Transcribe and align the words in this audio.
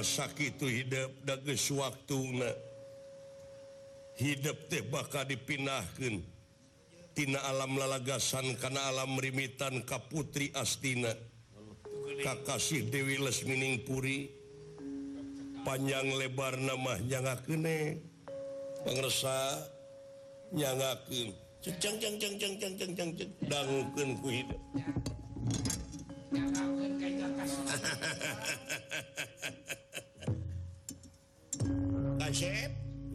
sakit 0.00 0.56
hidup 0.62 1.10
dages 1.26 1.68
waktu 1.76 2.16
Hai 2.40 2.56
hidup 4.16 4.56
teh 4.68 4.82
bakal 4.84 5.24
dipinahkantina 5.28 7.38
alam 7.48 7.76
lalagasan 7.76 8.56
karena 8.60 8.80
alam 8.88 9.16
meimitan 9.16 9.82
Kaputri 9.84 10.50
Astina 10.56 11.12
Kakasih 12.24 12.88
Dewi 12.92 13.16
Les 13.20 13.42
Mining 13.44 13.84
Puri 13.84 14.28
Hai 14.28 14.34
panjang 15.64 16.08
lebar 16.16 16.56
namanyane 16.56 17.98
pengngersanyangakun 18.84 21.28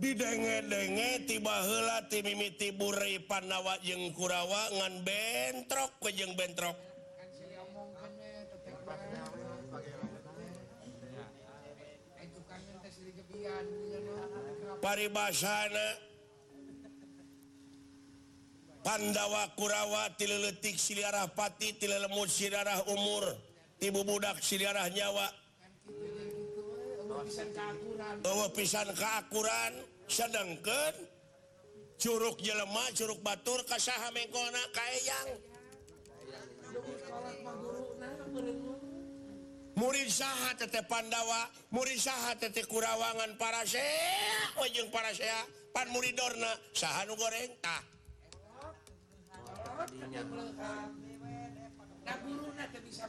-dennge 0.00 1.08
tiba 1.24 1.54
mimitire 2.24 3.24
pandawa 3.24 3.80
jeng 3.80 4.12
Kurraawa 4.12 4.76
ngan 4.76 4.94
bentrok 5.00 5.90
kejeng 6.04 6.36
bentrok 6.36 6.76
pari 14.84 15.08
pandawa 18.84 19.42
Kurawa 19.56 20.12
tiletik 20.20 20.76
siiarah 20.76 21.24
Pat 21.32 21.56
tile 21.56 21.96
lemut 22.04 22.28
sidarah 22.28 22.84
umur 22.92 23.32
tibu 23.80 24.04
budak 24.04 24.44
siiarah 24.44 24.92
nyawa 24.92 25.26
bahwa 28.22 28.46
pisan 28.54 28.86
keakuran 28.94 29.74
sedangkan 30.06 30.94
Curug 31.96 32.36
jelemah 32.38 32.92
Curug 32.94 33.18
Batur 33.24 33.64
kasaha 33.66 34.12
mengko 34.14 34.36
kayakang 34.70 35.40
murid 39.80 40.08
sah 40.12 40.52
tetepan 40.60 41.08
dawa 41.08 41.48
murid 41.72 41.96
sah 41.98 42.36
tetik 42.36 42.68
Kurraawangan 42.70 43.34
parase 43.40 43.80
para 44.92 45.10
sayadornagorengka 46.76 47.74
bisa 52.84 53.08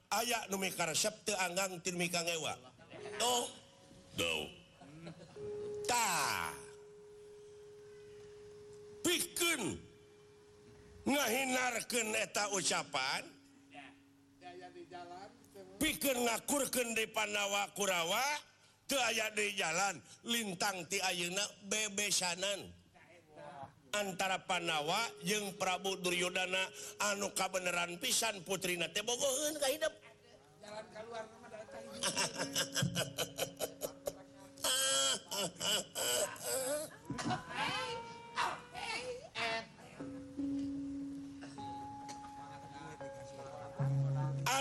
aya 0.11 0.39
dumi 0.51 0.67
karepanggangwa 0.75 2.53
pi 9.01 9.15
ngahinar 11.01 11.73
keta 11.89 12.43
ucapan 12.53 13.23
pikir 15.81 16.13
ngakur 16.13 16.69
Kenpanawa 16.69 17.73
Kurawa 17.73 18.21
tiayat 18.85 19.33
di 19.33 19.57
jalan 19.57 19.97
Lintang 20.27 20.85
ti 20.85 21.01
bebe 21.65 22.11
sanan 22.13 22.61
tidak 22.61 22.80
antara 23.97 24.39
Panawa 24.47 24.99
jeung 25.23 25.51
Prabudurryudana 25.59 26.63
anuuka 27.11 27.47
benean 27.51 27.99
pisan 27.99 28.39
Putri 28.47 28.79
Tebogo 28.91 29.27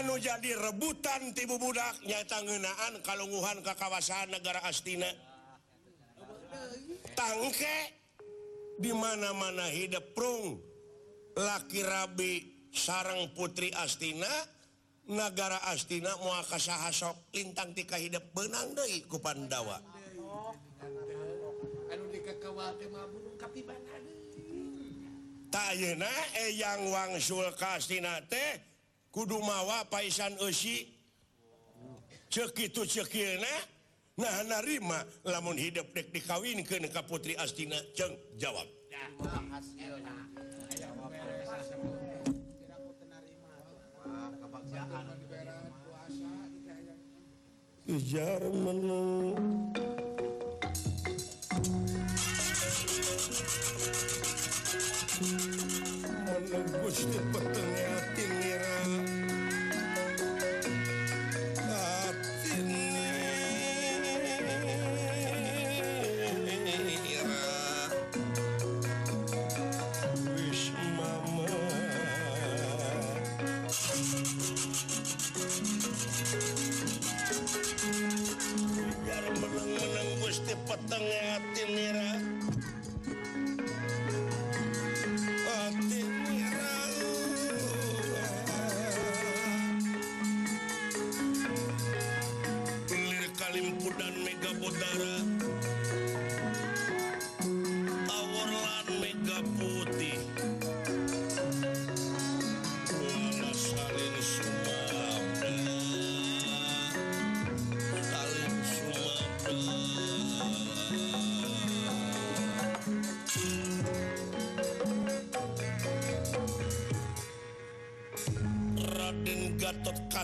anu 0.00 0.16
jadi 0.18 0.50
rebutan 0.58 1.34
titiba 1.36 1.54
budnya 1.60 2.18
tangenaan 2.26 2.98
kalauuhan 3.06 3.62
ke 3.62 3.72
kawasaan 3.78 4.32
negara 4.32 4.58
astina 4.66 5.10
tangke 7.14 7.99
di 8.80 8.92
mana-mana 8.96 9.68
hidup 9.68 10.16
perung 10.16 10.56
lakibi 11.36 12.64
sarang 12.72 13.28
putri 13.36 13.68
Astina 13.76 14.32
negara 15.04 15.60
Astina 15.68 16.16
muaaka 16.24 16.56
sahhasok 16.56 17.12
intangtika 17.36 18.00
hidup 18.00 18.24
benangpan 18.32 19.38
dawa 19.52 19.76
yang 26.48 26.80
wangsultina 26.88 28.16
Kudu 29.12 29.42
Mawa 29.44 29.82
Paisan 29.92 30.38
Ushi 30.40 30.86
ceki 32.32 32.70
ceki 32.72 33.42
ma 34.20 35.00
namun 35.24 35.56
hidup 35.56 35.88
dek 35.96 36.12
dikawin 36.12 36.60
keka 36.62 37.00
Putri 37.08 37.32
Astina 37.40 37.76
Cheng 37.96 38.12
jawabnya 38.36 39.08
pertengah 57.30 58.08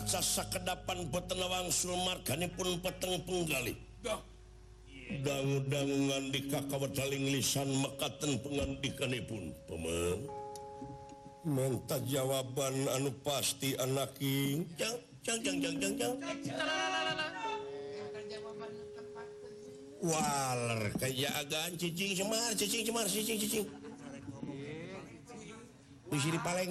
sa 0.05 0.45
kedapan 0.53 1.09
petenwanglumar 1.09 2.21
pun 2.53 2.69
peongunggali 2.93 3.73
dahdangan 5.25 6.29
di 6.35 6.51
kakaking 6.53 7.31
lisan 7.33 7.71
maka 7.81 8.11
tenp 8.21 8.43
di 8.85 8.91
kan 8.93 9.15
pun 9.25 9.49
pe 9.65 9.73
mantap 11.49 12.03
jawaban 12.11 12.85
anu 12.93 13.09
pasti 13.25 13.73
anaking 13.81 14.67
kayaki 15.25 15.97
dipalg 26.31 26.71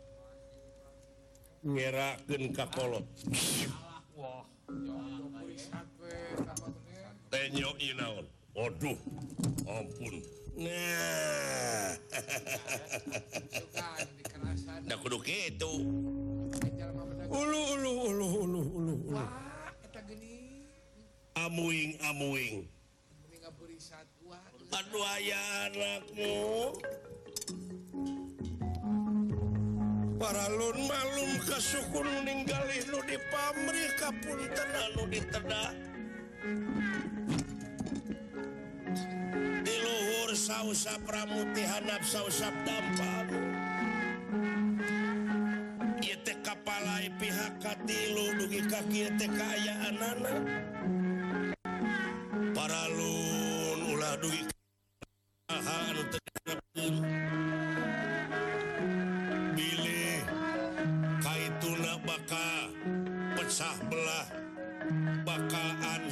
punya 1.61 2.17
ge 2.25 2.49
kakolo 2.57 3.05
ing 21.71 21.93
amuwing 22.03 22.65
panwayan 24.73 25.71
lamu 25.75 26.33
para 30.21 30.43
Lu 30.53 30.69
malalum 30.85 31.31
kes 31.49 31.63
sukun 31.73 32.05
meninggal 32.21 32.61
lu 32.93 33.01
di 33.09 33.17
pa 33.33 33.49
pun 34.21 34.39
tenang 34.53 34.93
ditenak 35.09 35.73
diluhur 39.65 40.29
sauap 40.37 41.01
pramuttihanap 41.09 42.05
sausap 42.05 42.53
dampak 42.61 43.33
piha 47.17 47.47
kaki 47.57 49.01
para 52.53 52.83
Lu 52.93 53.01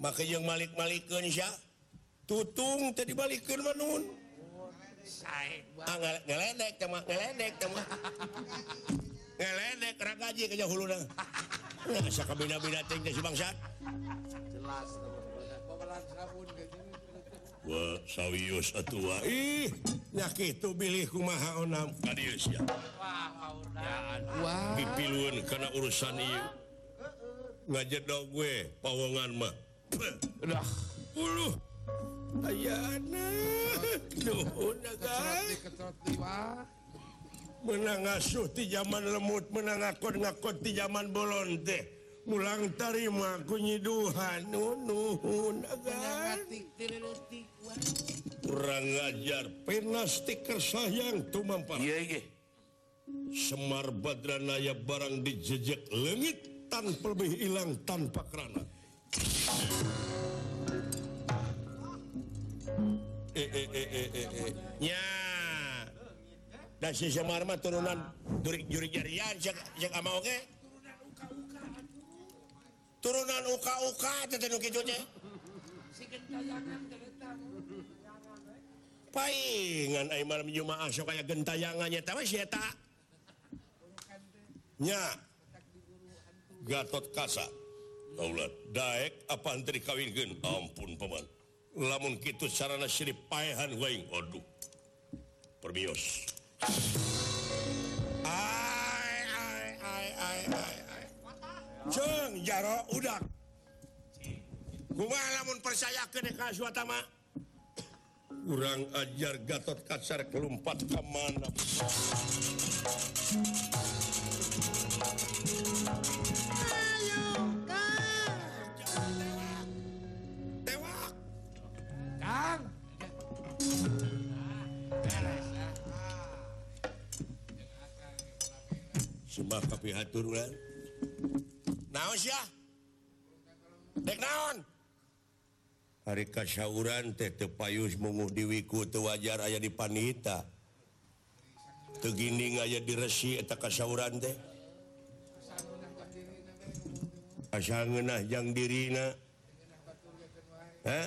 Malik-ya 0.00 1.44
tutung 2.24 2.88
dibalikin 2.96 3.58
menu 3.60 4.06
ah, 5.28 5.44
karena 5.76 6.64
ah. 6.64 7.86
ah. 24.32 25.68
urusan 25.76 26.14
ngaji 27.70 27.96
dague 28.02 28.50
pohongganmah 28.82 29.54
menang 37.60 38.20
su 38.20 38.46
di 38.54 38.64
zaman 38.70 39.04
lemut 39.04 39.44
menangutnako 39.52 40.52
di 40.62 40.70
zaman 40.76 41.12
Bollon 41.12 41.60
deh 41.64 41.82
pulang 42.24 42.70
terima 42.78 43.42
kunyi 43.44 43.82
Tuhan 43.82 44.48
kurang 48.40 48.86
lajar 48.86 49.44
penastiker 49.66 50.58
say 50.62 51.00
yang 51.02 51.26
tuh 51.34 51.42
Semar 53.34 53.90
badran 53.90 54.46
barang 54.86 55.26
dijejak 55.26 55.82
legit 55.90 56.70
tanpa 56.70 57.10
lebih 57.10 57.30
hilang 57.42 57.74
tanpa 57.82 58.22
ranna 58.30 58.62
nya 59.10 61.36
eh, 63.34 63.66
eh, 63.74 64.06
eh, 64.14 64.30
dari 66.78 66.94
samaarma 67.10 67.58
turunan 67.58 67.98
duri 68.46 68.62
juri-jarijak 68.70 69.60
mau 70.06 70.16
oke 70.22 70.36
turunan 73.02 73.42
uka-uka 73.50 74.12
paling 79.10 80.06
Iar 80.06 80.38
menjumaah 80.46 80.86
supaya 80.94 81.18
gentayangannya 81.26 81.98
tahunya 82.06 85.02
Gato 86.60 87.00
kassa 87.16 87.42
ek 88.20 89.12
apaanwinpun 89.32 90.90
pe 90.94 91.06
lamun 91.80 92.14
percaya 105.64 106.04
ke 106.12 106.20
kurang 108.48 108.82
ajar 108.96 109.34
Gat 109.44 109.66
kasar 109.88 110.20
kempa 110.32 110.72
sebab 129.30 129.62
piha 129.82 130.02
tururan 130.14 130.50
na 131.90 132.00
Hai 132.06 132.42
hari 136.06 136.24
kasyaurantetete 136.30 137.46
payus 137.58 137.94
memudiwi 137.98 138.60
ku 138.66 138.86
wajar 139.02 139.42
aya 139.42 139.58
di 139.58 139.66
wanitaita 139.70 140.46
Hai 140.46 141.98
teginni 141.98 142.58
aya 142.62 142.78
disieta 142.82 143.58
kasyauran 143.58 144.22
de 144.22 144.30
asnah 147.50 148.22
yang 148.26 148.54
dina 148.54 149.14
heh 150.86 151.06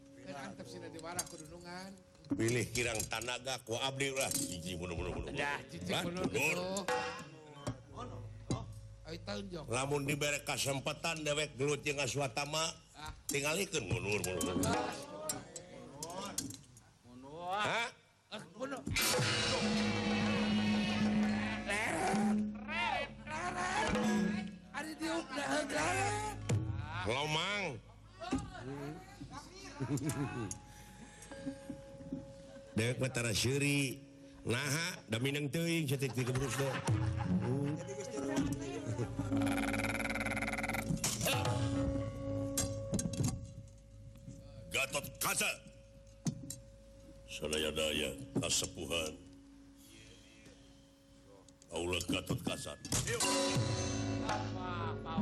pilih 2.31 2.63
kirang 2.71 2.95
tanaga 3.11 3.59
ku 3.67 3.75
Ablah 3.75 4.31
jiji 4.31 4.79
bunu 4.79 4.95
lamun 9.67 10.07
diberkasempatan 10.07 11.27
dewek 11.27 11.55
gellut 11.59 11.83
je 11.83 11.91
sua 12.07 12.31
Tama 12.31 12.63
ah. 12.95 13.11
tinggalikan 13.27 13.83
mundurmund 13.83 14.63
ngoang 17.51 17.91
ah. 17.91 17.91
Dektara 32.77 33.33
Naha 34.45 35.01
Da 35.09 35.09
Daminang 35.17 35.49
teing 35.53 35.85
cetik 35.85 36.13
di 36.17 36.23
berus 36.33 36.55
dong. 36.57 36.75
Gatot 44.73 45.05
kaca. 45.21 45.51
Sanaya 47.29 47.69
daya 47.69 48.09
kasepuhan. 48.41 49.13
Aula 51.69 52.01
Gatot 52.09 52.41
kaca. 52.41 52.73
Yuk. 53.05 53.21
Pak 54.25 54.41
Pak 55.05 55.21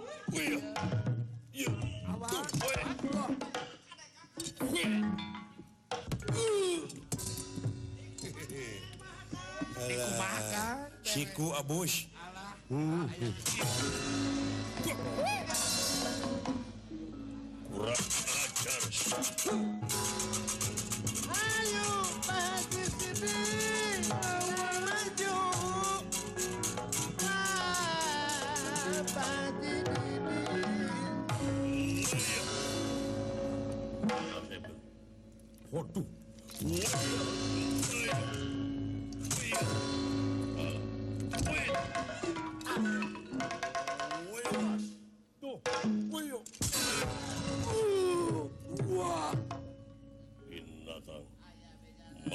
Chico 11.03 11.53
a 11.57 11.61
bo 11.63 11.83
aí 11.83 12.09